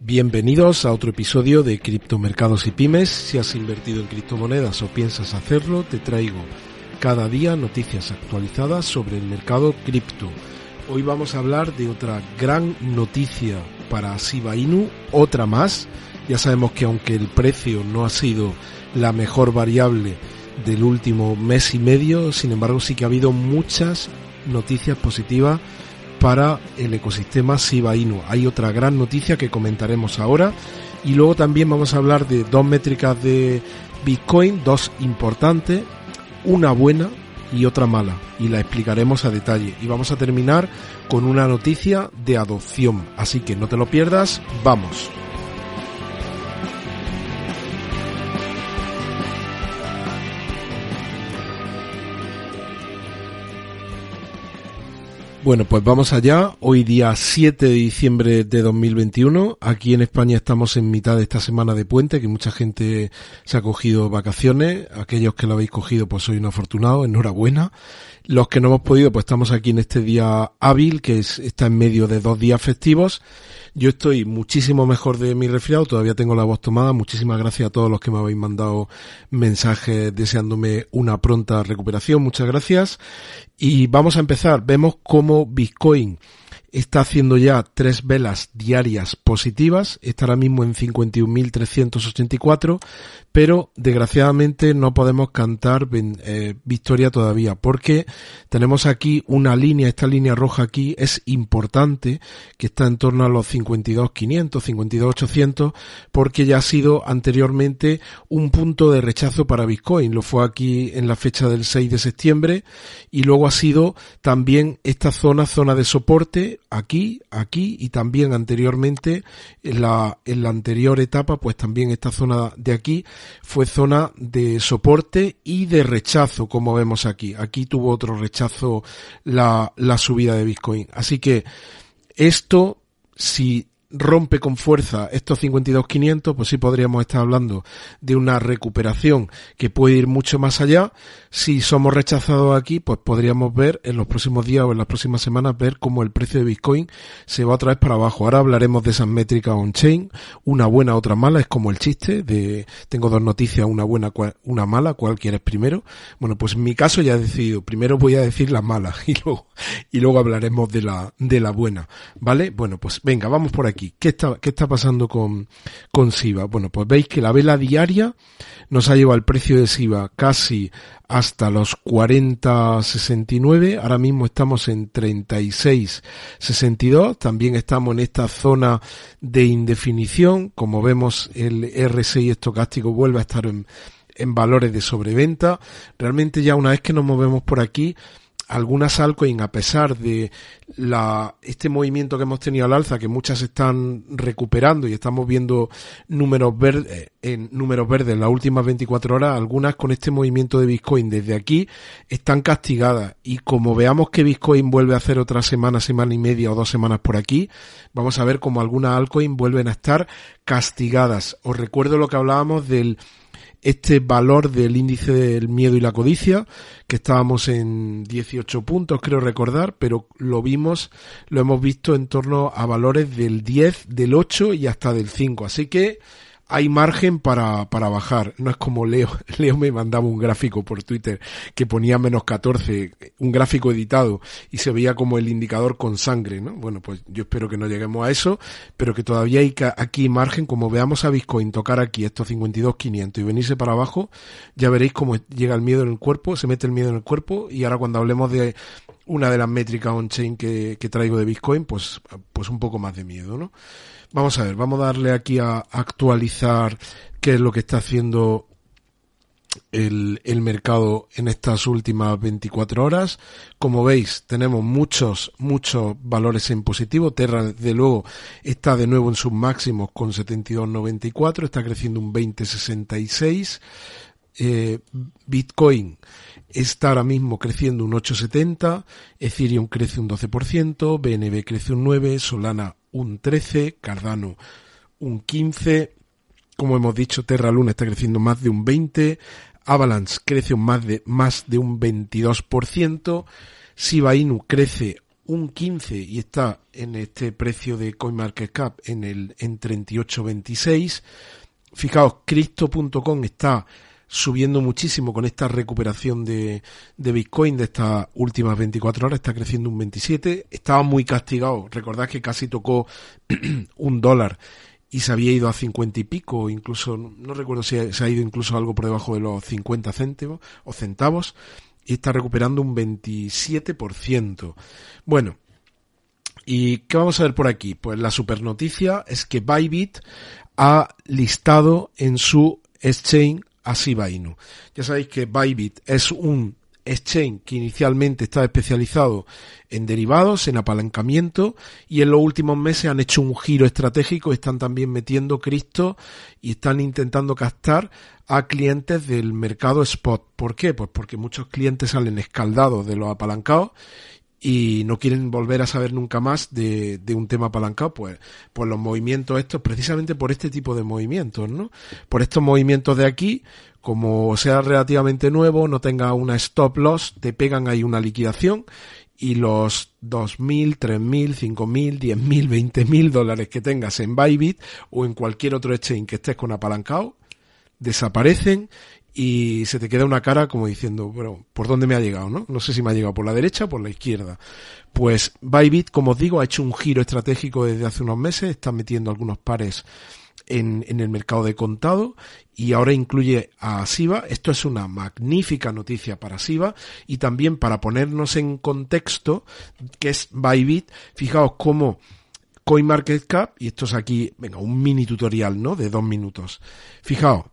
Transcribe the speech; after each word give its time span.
Bienvenidos 0.00 0.84
a 0.84 0.92
otro 0.92 1.10
episodio 1.10 1.64
de 1.64 1.80
Criptomercados 1.80 2.68
y 2.68 2.70
Pymes. 2.70 3.08
Si 3.08 3.36
has 3.36 3.56
invertido 3.56 4.00
en 4.00 4.06
criptomonedas 4.06 4.80
o 4.82 4.86
piensas 4.86 5.34
hacerlo, 5.34 5.82
te 5.82 5.98
traigo 5.98 6.38
cada 7.00 7.28
día 7.28 7.56
noticias 7.56 8.12
actualizadas 8.12 8.84
sobre 8.84 9.18
el 9.18 9.24
mercado 9.24 9.74
cripto. 9.84 10.30
Hoy 10.88 11.02
vamos 11.02 11.34
a 11.34 11.40
hablar 11.40 11.76
de 11.76 11.88
otra 11.88 12.22
gran 12.40 12.76
noticia 12.80 13.56
para 13.90 14.16
Shiba 14.16 14.54
Inu, 14.54 14.88
otra 15.10 15.46
más. 15.46 15.88
Ya 16.28 16.38
sabemos 16.38 16.70
que 16.70 16.84
aunque 16.84 17.16
el 17.16 17.26
precio 17.26 17.82
no 17.82 18.04
ha 18.04 18.10
sido 18.10 18.52
la 18.94 19.12
mejor 19.12 19.52
variable 19.52 20.14
del 20.64 20.84
último 20.84 21.34
mes 21.34 21.74
y 21.74 21.80
medio, 21.80 22.32
sin 22.32 22.52
embargo 22.52 22.78
sí 22.78 22.94
que 22.94 23.02
ha 23.02 23.08
habido 23.08 23.32
muchas 23.32 24.10
noticias 24.46 24.96
positivas 24.96 25.60
para 26.20 26.58
el 26.76 26.94
ecosistema 26.94 27.56
Shiba 27.56 27.96
Inu. 27.96 28.20
Hay 28.28 28.46
otra 28.46 28.72
gran 28.72 28.98
noticia 28.98 29.36
que 29.36 29.50
comentaremos 29.50 30.18
ahora 30.18 30.52
y 31.04 31.14
luego 31.14 31.34
también 31.34 31.70
vamos 31.70 31.94
a 31.94 31.98
hablar 31.98 32.26
de 32.26 32.44
dos 32.44 32.64
métricas 32.64 33.20
de 33.22 33.62
Bitcoin, 34.04 34.62
dos 34.64 34.90
importantes, 35.00 35.82
una 36.44 36.72
buena 36.72 37.08
y 37.52 37.64
otra 37.64 37.86
mala 37.86 38.14
y 38.38 38.48
la 38.48 38.60
explicaremos 38.60 39.24
a 39.24 39.30
detalle 39.30 39.74
y 39.80 39.86
vamos 39.86 40.10
a 40.10 40.16
terminar 40.16 40.68
con 41.08 41.24
una 41.24 41.46
noticia 41.48 42.10
de 42.24 42.36
adopción. 42.36 43.04
Así 43.16 43.40
que 43.40 43.56
no 43.56 43.68
te 43.68 43.76
lo 43.76 43.86
pierdas, 43.86 44.40
vamos. 44.64 45.10
Bueno, 55.48 55.64
pues 55.64 55.82
vamos 55.82 56.12
allá. 56.12 56.56
Hoy 56.60 56.84
día 56.84 57.16
7 57.16 57.64
de 57.64 57.72
diciembre 57.72 58.44
de 58.44 58.60
2021. 58.60 59.56
Aquí 59.62 59.94
en 59.94 60.02
España 60.02 60.36
estamos 60.36 60.76
en 60.76 60.90
mitad 60.90 61.16
de 61.16 61.22
esta 61.22 61.40
semana 61.40 61.74
de 61.74 61.86
puente, 61.86 62.20
que 62.20 62.28
mucha 62.28 62.50
gente 62.50 63.10
se 63.46 63.56
ha 63.56 63.62
cogido 63.62 64.10
vacaciones. 64.10 64.88
Aquellos 64.94 65.32
que 65.32 65.46
lo 65.46 65.54
habéis 65.54 65.70
cogido, 65.70 66.06
pues 66.06 66.24
soy 66.24 66.36
un 66.36 66.44
afortunado. 66.44 67.06
Enhorabuena. 67.06 67.72
Los 68.24 68.48
que 68.48 68.60
no 68.60 68.68
hemos 68.68 68.82
podido, 68.82 69.10
pues 69.10 69.22
estamos 69.22 69.50
aquí 69.50 69.70
en 69.70 69.78
este 69.78 70.02
día 70.02 70.52
hábil, 70.60 71.00
que 71.00 71.18
está 71.18 71.64
en 71.64 71.78
medio 71.78 72.06
de 72.08 72.20
dos 72.20 72.38
días 72.38 72.60
festivos. 72.60 73.22
Yo 73.78 73.90
estoy 73.90 74.24
muchísimo 74.24 74.86
mejor 74.86 75.18
de 75.18 75.36
mi 75.36 75.46
resfriado, 75.46 75.86
todavía 75.86 76.16
tengo 76.16 76.34
la 76.34 76.42
voz 76.42 76.60
tomada. 76.60 76.92
Muchísimas 76.92 77.38
gracias 77.38 77.68
a 77.68 77.70
todos 77.70 77.88
los 77.88 78.00
que 78.00 78.10
me 78.10 78.18
habéis 78.18 78.36
mandado 78.36 78.88
mensajes 79.30 80.12
deseándome 80.12 80.86
una 80.90 81.18
pronta 81.18 81.62
recuperación. 81.62 82.20
Muchas 82.20 82.48
gracias. 82.48 82.98
Y 83.56 83.86
vamos 83.86 84.16
a 84.16 84.20
empezar. 84.20 84.66
Vemos 84.66 84.96
cómo 85.04 85.46
Bitcoin 85.46 86.18
está 86.70 87.00
haciendo 87.00 87.38
ya 87.38 87.62
tres 87.62 88.06
velas 88.06 88.50
diarias 88.52 89.16
positivas, 89.16 89.98
está 90.02 90.26
ahora 90.26 90.36
mismo 90.36 90.64
en 90.64 90.74
51.384, 90.74 92.78
pero 93.32 93.72
desgraciadamente 93.76 94.74
no 94.74 94.92
podemos 94.94 95.30
cantar 95.30 95.88
eh, 95.92 96.54
victoria 96.64 97.10
todavía, 97.10 97.54
porque 97.54 98.06
tenemos 98.48 98.86
aquí 98.86 99.22
una 99.26 99.54
línea, 99.56 99.88
esta 99.88 100.06
línea 100.06 100.34
roja 100.34 100.62
aquí 100.64 100.94
es 100.98 101.22
importante, 101.26 102.20
que 102.56 102.66
está 102.66 102.86
en 102.86 102.96
torno 102.98 103.24
a 103.24 103.28
los 103.28 103.46
52.500, 103.68 104.50
52.800, 104.50 105.74
porque 106.10 106.46
ya 106.46 106.58
ha 106.58 106.62
sido 106.62 107.06
anteriormente 107.06 108.00
un 108.28 108.50
punto 108.50 108.90
de 108.90 109.00
rechazo 109.00 109.46
para 109.46 109.66
Bitcoin, 109.66 110.14
lo 110.14 110.22
fue 110.22 110.44
aquí 110.44 110.90
en 110.94 111.06
la 111.06 111.16
fecha 111.16 111.48
del 111.48 111.64
6 111.64 111.90
de 111.90 111.98
septiembre, 111.98 112.64
y 113.10 113.22
luego 113.22 113.46
ha 113.46 113.50
sido 113.50 113.94
también 114.20 114.78
esta 114.84 115.12
zona, 115.12 115.46
zona 115.46 115.74
de 115.74 115.84
soporte, 115.84 116.60
aquí, 116.70 117.20
aquí 117.30 117.76
y 117.78 117.90
también 117.90 118.32
anteriormente 118.32 119.22
en 119.62 119.82
la, 119.82 120.18
en 120.24 120.42
la 120.42 120.48
anterior 120.48 121.00
etapa, 121.00 121.38
pues 121.38 121.56
también 121.56 121.90
esta 121.90 122.10
zona 122.10 122.52
de 122.56 122.72
aquí 122.72 123.04
fue 123.42 123.66
zona 123.66 124.12
de 124.16 124.60
soporte 124.60 125.36
y 125.44 125.66
de 125.66 125.82
rechazo, 125.82 126.46
como 126.48 126.74
vemos 126.74 127.06
aquí. 127.06 127.34
Aquí 127.34 127.66
tuvo 127.66 127.90
otro 127.90 128.16
rechazo 128.16 128.82
la, 129.24 129.72
la 129.76 129.98
subida 129.98 130.34
de 130.34 130.44
Bitcoin. 130.44 130.88
Así 130.92 131.18
que 131.18 131.44
esto, 132.16 132.78
si 133.18 133.66
rompe 133.90 134.38
con 134.38 134.56
fuerza 134.56 135.08
estos 135.12 135.42
52.500, 135.42 136.34
pues 136.36 136.48
sí 136.48 136.58
podríamos 136.58 137.00
estar 137.00 137.22
hablando 137.22 137.64
de 138.00 138.16
una 138.16 138.38
recuperación 138.38 139.30
que 139.56 139.70
puede 139.70 139.96
ir 139.96 140.06
mucho 140.06 140.38
más 140.38 140.60
allá. 140.60 140.92
Si 141.30 141.60
somos 141.60 141.94
rechazados 141.94 142.58
aquí, 142.58 142.80
pues 142.80 142.98
podríamos 143.02 143.54
ver 143.54 143.80
en 143.84 143.96
los 143.96 144.06
próximos 144.06 144.44
días 144.44 144.64
o 144.64 144.72
en 144.72 144.78
las 144.78 144.86
próximas 144.86 145.22
semanas 145.22 145.56
ver 145.56 145.78
cómo 145.78 146.02
el 146.02 146.10
precio 146.10 146.40
de 146.40 146.46
Bitcoin 146.46 146.88
se 147.26 147.44
va 147.44 147.54
otra 147.54 147.70
vez 147.70 147.78
para 147.78 147.94
abajo. 147.94 148.24
Ahora 148.24 148.38
hablaremos 148.38 148.82
de 148.82 148.90
esas 148.90 149.06
métricas 149.06 149.54
on-chain, 149.54 150.10
una 150.44 150.66
buena, 150.66 150.94
otra 150.94 151.14
mala, 151.14 151.40
es 151.40 151.46
como 151.46 151.70
el 151.70 151.78
chiste 151.78 152.22
de 152.22 152.66
tengo 152.88 153.08
dos 153.08 153.22
noticias, 153.22 153.66
una 153.66 153.84
buena, 153.84 154.12
una 154.44 154.66
mala, 154.66 154.94
¿cuál 154.94 155.18
quieres 155.18 155.40
primero? 155.40 155.84
Bueno, 156.18 156.36
pues 156.36 156.54
en 156.54 156.62
mi 156.62 156.74
caso 156.74 157.00
ya 157.00 157.14
he 157.14 157.18
decidido, 157.18 157.62
primero 157.62 157.96
voy 157.96 158.16
a 158.16 158.20
decir 158.20 158.50
la 158.50 158.62
mala 158.62 158.94
y 159.06 159.14
luego, 159.14 159.46
y 159.90 160.00
luego 160.00 160.18
hablaremos 160.18 160.68
de 160.68 160.82
la, 160.82 161.14
de 161.18 161.40
la 161.40 161.50
buena, 161.50 161.88
¿vale? 162.20 162.50
Bueno, 162.50 162.78
pues 162.78 163.00
venga, 163.02 163.28
vamos 163.28 163.50
por 163.52 163.66
aquí. 163.66 163.77
¿Qué 163.98 164.08
está, 164.08 164.36
qué 164.40 164.50
está 164.50 164.66
pasando 164.66 165.08
con, 165.08 165.48
con 165.92 166.12
SIVA? 166.12 166.44
Bueno, 166.44 166.68
pues 166.70 166.86
veis 166.88 167.08
que 167.08 167.22
la 167.22 167.32
vela 167.32 167.56
diaria 167.56 168.14
nos 168.70 168.90
ha 168.90 168.96
llevado 168.96 169.16
el 169.16 169.24
precio 169.24 169.56
de 169.56 169.66
SIVA 169.66 170.12
casi 170.14 170.70
hasta 171.08 171.50
los 171.50 171.76
40.69. 171.84 173.80
Ahora 173.80 173.96
mismo 173.98 174.26
estamos 174.26 174.68
en 174.68 174.92
36.62. 174.92 177.18
También 177.18 177.56
estamos 177.56 177.94
en 177.94 178.00
esta 178.00 178.28
zona 178.28 178.82
de 179.20 179.44
indefinición. 179.44 180.50
Como 180.50 180.82
vemos, 180.82 181.30
el 181.34 181.72
RSI 181.88 182.28
estocástico 182.30 182.92
vuelve 182.92 183.18
a 183.18 183.22
estar 183.22 183.46
en, 183.46 183.66
en 184.16 184.34
valores 184.34 184.72
de 184.72 184.80
sobreventa. 184.80 185.60
Realmente 185.98 186.42
ya 186.42 186.56
una 186.56 186.70
vez 186.70 186.80
que 186.80 186.92
nos 186.92 187.04
movemos 187.04 187.42
por 187.42 187.60
aquí, 187.60 187.94
algunas 188.48 188.98
altcoins, 188.98 189.42
a 189.42 189.52
pesar 189.52 189.96
de 189.96 190.32
la, 190.76 191.34
este 191.42 191.68
movimiento 191.68 192.16
que 192.16 192.22
hemos 192.22 192.40
tenido 192.40 192.64
al 192.64 192.72
alza, 192.72 192.98
que 192.98 193.06
muchas 193.06 193.42
están 193.42 194.04
recuperando 194.08 194.88
y 194.88 194.94
estamos 194.94 195.26
viendo 195.26 195.68
números 196.08 196.58
verdes, 196.58 196.90
eh, 196.90 197.08
en 197.20 197.50
números 197.52 197.86
verdes 197.86 198.14
en 198.14 198.20
las 198.20 198.30
últimas 198.30 198.64
24 198.64 199.16
horas, 199.16 199.36
algunas 199.36 199.76
con 199.76 199.92
este 199.92 200.10
movimiento 200.10 200.58
de 200.58 200.66
Bitcoin 200.66 201.10
desde 201.10 201.34
aquí 201.34 201.68
están 202.08 202.40
castigadas. 202.40 203.16
Y 203.22 203.38
como 203.38 203.74
veamos 203.74 204.08
que 204.08 204.22
Bitcoin 204.22 204.70
vuelve 204.70 204.94
a 204.94 204.98
hacer 204.98 205.18
otra 205.18 205.42
semana, 205.42 205.78
semana 205.80 206.14
y 206.14 206.18
media 206.18 206.50
o 206.50 206.54
dos 206.54 206.70
semanas 206.70 207.00
por 207.00 207.16
aquí, 207.16 207.50
vamos 207.92 208.18
a 208.18 208.24
ver 208.24 208.40
como 208.40 208.62
algunas 208.62 208.96
altcoins 208.96 209.36
vuelven 209.36 209.68
a 209.68 209.72
estar 209.72 210.08
castigadas. 210.46 211.36
Os 211.42 211.56
recuerdo 211.56 211.98
lo 211.98 212.08
que 212.08 212.16
hablábamos 212.16 212.66
del 212.66 212.98
este 213.62 214.00
valor 214.00 214.50
del 214.50 214.76
índice 214.76 215.12
del 215.12 215.48
miedo 215.48 215.76
y 215.76 215.80
la 215.80 215.92
codicia, 215.92 216.46
que 216.86 216.96
estábamos 216.96 217.48
en 217.48 218.04
18 218.04 218.37
puntos, 218.64 219.00
creo 219.00 219.20
recordar, 219.20 219.76
pero 219.78 220.08
lo 220.18 220.42
vimos, 220.42 220.90
lo 221.28 221.40
hemos 221.40 221.60
visto 221.60 221.94
en 221.94 222.06
torno 222.06 222.52
a 222.54 222.66
valores 222.66 223.16
del 223.16 223.42
10, 223.42 223.86
del 223.88 224.14
8 224.14 224.54
y 224.54 224.66
hasta 224.66 224.92
del 224.92 225.08
5. 225.08 225.44
Así 225.44 225.66
que 225.66 225.98
hay 226.48 226.68
margen 226.68 227.18
para, 227.18 227.68
para 227.68 227.88
bajar. 227.88 228.34
No 228.38 228.50
es 228.50 228.56
como 228.56 228.86
Leo. 228.86 229.10
Leo 229.38 229.56
me 229.56 229.70
mandaba 229.70 230.06
un 230.06 230.18
gráfico 230.18 230.62
por 230.62 230.82
Twitter 230.82 231.20
que 231.54 231.66
ponía 231.66 231.98
menos 231.98 232.24
14, 232.24 232.92
un 233.18 233.32
gráfico 233.32 233.70
editado, 233.70 234.20
y 234.50 234.58
se 234.58 234.70
veía 234.70 234.94
como 234.94 235.18
el 235.18 235.28
indicador 235.28 235.76
con 235.76 235.98
sangre, 235.98 236.40
¿no? 236.40 236.54
Bueno, 236.54 236.80
pues 236.80 237.02
yo 237.06 237.22
espero 237.22 237.48
que 237.48 237.58
no 237.58 237.66
lleguemos 237.66 238.06
a 238.06 238.10
eso, 238.10 238.38
pero 238.76 238.94
que 238.94 239.04
todavía 239.04 239.40
hay 239.40 239.54
aquí 239.76 240.08
margen, 240.08 240.46
como 240.46 240.70
veamos 240.70 241.04
a 241.04 241.10
Bitcoin 241.10 241.52
tocar 241.52 241.80
aquí 241.80 242.04
estos 242.04 242.30
52.500 242.30 243.18
y 243.18 243.22
venirse 243.22 243.56
para 243.56 243.72
abajo, 243.72 244.10
ya 244.54 244.70
veréis 244.70 244.92
cómo 244.92 245.16
llega 245.16 245.54
el 245.54 245.62
miedo 245.62 245.82
en 245.82 245.90
el 245.90 245.98
cuerpo, 245.98 246.36
se 246.36 246.46
mete 246.46 246.66
el 246.66 246.72
miedo 246.72 246.88
en 246.90 246.96
el 246.96 247.02
cuerpo, 247.02 247.48
y 247.50 247.64
ahora 247.64 247.78
cuando 247.78 247.98
hablemos 247.98 248.30
de 248.32 248.54
una 249.08 249.30
de 249.30 249.38
las 249.38 249.48
métricas 249.48 249.92
on-chain 249.92 250.36
que, 250.36 250.76
que 250.78 250.88
traigo 250.88 251.16
de 251.18 251.24
Bitcoin, 251.24 251.64
pues, 251.64 252.00
pues 252.32 252.48
un 252.48 252.58
poco 252.58 252.78
más 252.78 252.94
de 252.94 253.04
miedo, 253.04 253.36
¿no? 253.36 253.52
Vamos 254.12 254.38
a 254.38 254.44
ver, 254.44 254.54
vamos 254.54 254.80
a 254.80 254.84
darle 254.86 255.12
aquí 255.12 255.38
a 255.38 255.58
actualizar 255.58 256.78
qué 257.20 257.34
es 257.34 257.40
lo 257.40 257.52
que 257.52 257.60
está 257.60 257.78
haciendo 257.78 258.46
el, 259.72 260.20
el, 260.24 260.40
mercado 260.40 261.08
en 261.14 261.28
estas 261.28 261.66
últimas 261.66 262.18
24 262.18 262.84
horas. 262.84 263.18
Como 263.58 263.84
veis, 263.84 264.24
tenemos 264.26 264.62
muchos, 264.62 265.32
muchos 265.38 265.96
valores 266.00 266.50
en 266.50 266.62
positivo. 266.62 267.12
Terra, 267.12 267.44
de 267.44 267.74
luego, 267.74 268.04
está 268.42 268.76
de 268.76 268.86
nuevo 268.86 269.08
en 269.08 269.14
sus 269.14 269.32
máximos 269.32 269.90
con 269.92 270.12
72.94, 270.12 271.44
está 271.44 271.62
creciendo 271.62 272.00
un 272.00 272.12
20.66. 272.12 273.60
Eh, 274.40 274.78
Bitcoin 275.26 275.98
está 276.50 276.88
ahora 276.90 277.04
mismo 277.04 277.38
creciendo 277.38 277.84
un 277.84 277.92
8,70, 277.92 278.84
Ethereum 279.18 279.66
crece 279.66 280.00
un 280.00 280.08
12%, 280.08 281.00
BNB 281.00 281.44
crece 281.44 281.72
un 281.72 281.84
9%, 281.84 282.18
Solana 282.18 282.76
un 282.92 283.20
13%, 283.20 283.76
Cardano 283.80 284.36
un 285.00 285.24
15%, 285.24 285.90
como 286.56 286.76
hemos 286.76 286.94
dicho, 286.94 287.24
Terra 287.24 287.52
Luna 287.52 287.70
está 287.70 287.86
creciendo 287.86 288.18
más 288.18 288.42
de 288.42 288.48
un 288.48 288.64
20%, 288.64 289.18
Avalanche 289.64 290.16
crece 290.24 290.56
más 290.56 290.86
de, 290.86 291.02
más 291.04 291.44
de 291.46 291.58
un 291.58 291.78
22%, 291.78 293.24
Shiba 293.76 294.16
Inu 294.16 294.44
crece 294.46 294.96
un 295.26 295.50
15 295.50 295.96
y 295.96 296.18
está 296.18 296.60
en 296.72 296.96
este 296.96 297.32
precio 297.32 297.76
de 297.76 297.92
CoinMarketCap 297.92 298.80
en 298.86 299.04
el 299.04 299.36
en 299.38 299.60
38.26. 299.60 301.02
Fijaos, 301.74 302.16
Crypto.com 302.24 303.24
está 303.24 303.66
subiendo 304.08 304.60
muchísimo 304.62 305.12
con 305.12 305.26
esta 305.26 305.46
recuperación 305.46 306.24
de, 306.24 306.62
Bitcoin 306.96 307.56
de 307.56 307.64
estas 307.64 308.08
últimas 308.14 308.58
24 308.58 309.06
horas, 309.06 309.18
está 309.18 309.34
creciendo 309.34 309.68
un 309.68 309.78
27, 309.78 310.46
estaba 310.50 310.82
muy 310.82 311.04
castigado, 311.04 311.68
recordad 311.70 312.08
que 312.08 312.22
casi 312.22 312.48
tocó 312.48 312.86
un 313.76 314.00
dólar 314.00 314.38
y 314.90 315.00
se 315.00 315.12
había 315.12 315.32
ido 315.32 315.48
a 315.48 315.52
50 315.52 316.00
y 316.00 316.04
pico, 316.04 316.48
incluso, 316.48 316.96
no 316.96 317.34
recuerdo 317.34 317.62
si 317.62 317.92
se 317.92 318.04
ha 318.04 318.08
ido 318.08 318.22
incluso 318.22 318.56
algo 318.56 318.74
por 318.74 318.86
debajo 318.86 319.14
de 319.14 319.20
los 319.20 319.44
50 319.44 319.92
céntimos 319.92 320.40
o 320.64 320.72
centavos, 320.72 321.34
y 321.84 321.94
está 321.94 322.12
recuperando 322.12 322.62
un 322.62 322.74
27%. 322.74 324.54
Bueno, 325.04 325.36
¿y 326.46 326.78
qué 326.78 326.96
vamos 326.96 327.20
a 327.20 327.24
ver 327.24 327.34
por 327.34 327.48
aquí? 327.48 327.74
Pues 327.74 327.98
la 327.98 328.10
super 328.10 328.42
noticia 328.42 329.04
es 329.06 329.26
que 329.26 329.40
Bybit 329.40 329.98
ha 330.56 330.88
listado 331.04 331.90
en 331.96 332.18
su 332.18 332.60
exchange 332.80 333.42
a 333.68 333.74
Shiba 333.74 334.08
Inu. 334.08 334.34
Ya 334.74 334.82
sabéis 334.82 335.08
que 335.08 335.26
Bybit 335.26 335.80
es 335.84 336.10
un 336.10 336.56
exchange 336.86 337.42
que 337.44 337.56
inicialmente 337.56 338.24
estaba 338.24 338.46
especializado 338.46 339.26
en 339.68 339.84
derivados, 339.84 340.48
en 340.48 340.56
apalancamiento 340.56 341.54
y 341.86 342.00
en 342.00 342.10
los 342.10 342.20
últimos 342.22 342.56
meses 342.56 342.86
han 342.86 342.98
hecho 342.98 343.20
un 343.20 343.36
giro 343.36 343.66
estratégico, 343.66 344.32
están 344.32 344.58
también 344.58 344.90
metiendo 344.90 345.38
Cristo 345.38 345.98
y 346.40 346.52
están 346.52 346.80
intentando 346.80 347.34
captar 347.34 347.90
a 348.26 348.46
clientes 348.46 349.06
del 349.06 349.34
mercado 349.34 349.82
spot. 349.82 350.24
¿Por 350.34 350.54
qué? 350.54 350.72
Pues 350.72 350.88
porque 350.90 351.18
muchos 351.18 351.48
clientes 351.48 351.90
salen 351.90 352.18
escaldados 352.18 352.86
de 352.86 352.96
los 352.96 353.10
apalancados 353.10 353.72
y 354.40 354.84
no 354.84 354.98
quieren 354.98 355.30
volver 355.30 355.62
a 355.62 355.66
saber 355.66 355.92
nunca 355.92 356.20
más 356.20 356.54
de, 356.54 356.98
de, 356.98 357.14
un 357.14 357.26
tema 357.26 357.46
apalancado, 357.46 357.92
pues, 357.94 358.18
pues 358.52 358.68
los 358.68 358.78
movimientos 358.78 359.38
estos, 359.38 359.60
precisamente 359.62 360.14
por 360.14 360.30
este 360.30 360.48
tipo 360.50 360.74
de 360.74 360.84
movimientos, 360.84 361.50
¿no? 361.50 361.70
Por 362.08 362.22
estos 362.22 362.42
movimientos 362.42 362.96
de 362.96 363.06
aquí, 363.06 363.42
como 363.80 364.36
sea 364.36 364.60
relativamente 364.60 365.30
nuevo, 365.30 365.66
no 365.66 365.80
tenga 365.80 366.12
una 366.12 366.36
stop 366.36 366.76
loss, 366.78 367.14
te 367.20 367.32
pegan 367.32 367.68
ahí 367.68 367.82
una 367.82 368.00
liquidación 368.00 368.64
y 369.18 369.34
los 369.34 369.94
2.000, 370.02 370.78
3.000, 370.78 371.56
5.000, 371.56 371.98
10.000, 371.98 372.72
20.000 372.72 373.10
dólares 373.10 373.48
que 373.48 373.60
tengas 373.60 373.98
en 373.98 374.14
Bybit 374.14 374.60
o 374.90 375.04
en 375.04 375.14
cualquier 375.14 375.56
otro 375.56 375.74
exchange 375.74 376.06
que 376.06 376.16
estés 376.16 376.36
con 376.36 376.52
apalancado, 376.52 377.16
desaparecen 377.80 378.70
y 379.20 379.66
se 379.66 379.80
te 379.80 379.88
queda 379.88 380.04
una 380.04 380.20
cara 380.20 380.46
como 380.46 380.68
diciendo, 380.68 381.08
bueno, 381.08 381.44
¿por 381.52 381.66
dónde 381.66 381.88
me 381.88 381.96
ha 381.96 382.00
llegado? 382.00 382.30
No, 382.30 382.46
no 382.46 382.60
sé 382.60 382.72
si 382.72 382.82
me 382.82 382.90
ha 382.90 382.94
llegado 382.94 383.14
por 383.14 383.26
la 383.26 383.34
derecha 383.34 383.64
o 383.64 383.68
por 383.68 383.80
la 383.80 383.90
izquierda. 383.90 384.38
Pues 384.92 385.32
Bybit, 385.40 385.90
como 385.90 386.12
os 386.12 386.18
digo, 386.18 386.38
ha 386.38 386.44
hecho 386.44 386.62
un 386.62 386.72
giro 386.72 387.00
estratégico 387.00 387.64
desde 387.64 387.84
hace 387.84 388.04
unos 388.04 388.16
meses, 388.16 388.50
está 388.50 388.70
metiendo 388.70 389.10
algunos 389.10 389.36
pares 389.36 389.84
en, 390.46 390.84
en, 390.86 391.00
el 391.00 391.08
mercado 391.08 391.42
de 391.42 391.56
contado 391.56 392.14
y 392.54 392.74
ahora 392.74 392.92
incluye 392.92 393.50
a 393.58 393.84
SIVA. 393.84 394.22
Esto 394.28 394.52
es 394.52 394.64
una 394.64 394.86
magnífica 394.86 395.72
noticia 395.72 396.20
para 396.20 396.38
SIVA 396.38 396.76
y 397.08 397.18
también 397.18 397.56
para 397.56 397.80
ponernos 397.80 398.36
en 398.36 398.56
contexto 398.56 399.44
que 399.98 400.10
es 400.10 400.28
Bybit. 400.30 400.92
Fijaos 401.16 401.54
cómo 401.58 401.98
CoinMarketCap, 402.62 403.60
y 403.60 403.66
esto 403.66 403.86
es 403.86 403.94
aquí, 403.94 404.32
venga, 404.38 404.58
un 404.58 404.80
mini 404.80 405.06
tutorial, 405.06 405.60
¿no? 405.60 405.74
De 405.74 405.90
dos 405.90 406.04
minutos. 406.04 406.60
Fijaos, 407.02 407.46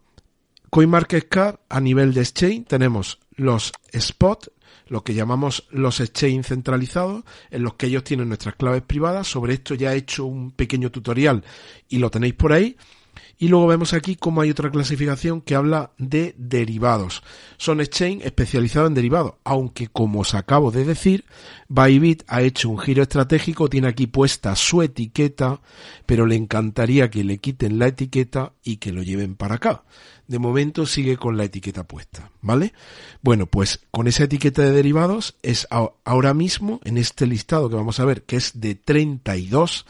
CoinMarketCap 0.75 1.61
a 1.69 1.79
nivel 1.79 2.13
de 2.13 2.19
exchange 2.19 2.65
tenemos 2.67 3.21
los 3.37 3.71
spot, 3.93 4.49
lo 4.87 5.05
que 5.05 5.13
llamamos 5.13 5.65
los 5.69 6.01
exchange 6.01 6.47
centralizados, 6.47 7.23
en 7.49 7.63
los 7.63 7.75
que 7.75 7.85
ellos 7.85 8.03
tienen 8.03 8.27
nuestras 8.27 8.55
claves 8.55 8.81
privadas. 8.81 9.25
Sobre 9.25 9.53
esto 9.53 9.73
ya 9.73 9.93
he 9.93 9.97
hecho 9.99 10.25
un 10.25 10.51
pequeño 10.51 10.91
tutorial 10.91 11.45
y 11.87 11.99
lo 11.99 12.11
tenéis 12.11 12.33
por 12.33 12.51
ahí. 12.51 12.75
Y 13.37 13.49
luego 13.49 13.67
vemos 13.67 13.93
aquí 13.93 14.15
cómo 14.15 14.41
hay 14.41 14.49
otra 14.49 14.71
clasificación 14.71 15.41
que 15.41 15.55
habla 15.55 15.91
de 15.97 16.35
derivados. 16.37 17.21
Son 17.57 17.81
exchange 17.81 18.25
especializados 18.25 18.87
en 18.87 18.93
derivados, 18.93 19.33
aunque 19.43 19.87
como 19.87 20.21
os 20.21 20.33
acabo 20.35 20.71
de 20.71 20.85
decir, 20.85 21.25
Bybit 21.67 22.23
ha 22.27 22.41
hecho 22.41 22.69
un 22.69 22.79
giro 22.79 23.03
estratégico, 23.03 23.69
tiene 23.69 23.89
aquí 23.89 24.07
puesta 24.07 24.55
su 24.55 24.81
etiqueta, 24.81 25.59
pero 26.05 26.25
le 26.25 26.35
encantaría 26.35 27.09
que 27.09 27.25
le 27.25 27.39
quiten 27.39 27.77
la 27.77 27.87
etiqueta 27.87 28.53
y 28.63 28.77
que 28.77 28.93
lo 28.93 29.03
lleven 29.03 29.35
para 29.35 29.55
acá. 29.55 29.83
De 30.27 30.39
momento 30.39 30.85
sigue 30.85 31.17
con 31.17 31.37
la 31.37 31.43
etiqueta 31.43 31.83
puesta, 31.83 32.31
¿vale? 32.41 32.73
Bueno, 33.21 33.47
pues 33.47 33.81
con 33.91 34.07
esa 34.07 34.23
etiqueta 34.23 34.61
de 34.63 34.71
derivados 34.71 35.35
es 35.43 35.67
ahora 35.69 36.33
mismo 36.33 36.79
en 36.83 36.97
este 36.97 37.27
listado 37.27 37.69
que 37.69 37.75
vamos 37.75 37.99
a 37.99 38.05
ver, 38.05 38.23
que 38.23 38.37
es 38.37 38.59
de 38.59 38.75
32 38.75 39.85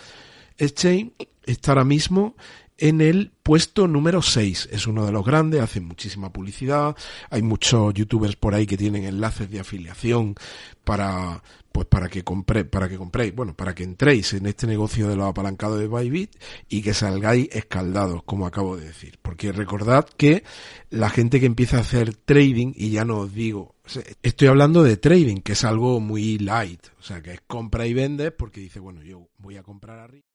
exchange, 0.57 1.11
está 1.45 1.71
ahora 1.71 1.85
mismo 1.85 2.35
en 2.77 3.01
el 3.01 3.31
puesto 3.43 3.87
número 3.87 4.21
6. 4.21 4.69
Es 4.71 4.87
uno 4.87 5.05
de 5.05 5.11
los 5.11 5.25
grandes, 5.25 5.61
hace 5.61 5.79
muchísima 5.79 6.31
publicidad. 6.31 6.95
Hay 7.29 7.41
muchos 7.41 7.93
youtubers 7.93 8.35
por 8.35 8.53
ahí 8.53 8.65
que 8.65 8.77
tienen 8.77 9.05
enlaces 9.05 9.49
de 9.49 9.59
afiliación 9.59 10.35
para, 10.83 11.41
pues 11.71 11.87
para 11.87 12.09
que 12.09 12.23
compre, 12.23 12.65
para 12.65 12.89
que 12.89 12.97
compréis, 12.97 13.33
bueno, 13.35 13.55
para 13.55 13.73
que 13.73 13.83
entréis 13.83 14.33
en 14.33 14.45
este 14.45 14.67
negocio 14.67 15.07
de 15.07 15.15
los 15.15 15.27
apalancados 15.27 15.79
de 15.79 15.87
Bybit 15.87 16.35
y 16.69 16.81
que 16.81 16.93
salgáis 16.93 17.49
escaldados, 17.51 18.23
como 18.23 18.45
acabo 18.45 18.77
de 18.77 18.87
decir. 18.87 19.19
Porque 19.21 19.51
recordad 19.51 20.05
que 20.05 20.43
la 20.89 21.09
gente 21.09 21.39
que 21.39 21.45
empieza 21.45 21.77
a 21.77 21.81
hacer 21.81 22.15
trading, 22.15 22.73
y 22.75 22.91
ya 22.91 23.05
no 23.05 23.19
os 23.19 23.33
digo, 23.33 23.75
estoy 24.21 24.47
hablando 24.47 24.83
de 24.83 24.97
trading, 24.97 25.37
que 25.37 25.53
es 25.53 25.63
algo 25.63 25.99
muy 25.99 26.37
light, 26.39 26.87
o 26.99 27.03
sea, 27.03 27.21
que 27.21 27.33
es 27.33 27.41
compra 27.47 27.87
y 27.87 27.93
vende 27.93 28.31
porque 28.31 28.59
dice, 28.59 28.79
bueno, 28.79 29.01
yo 29.03 29.29
voy 29.37 29.57
a 29.57 29.63
comprar 29.63 29.99
arriba. 29.99 30.34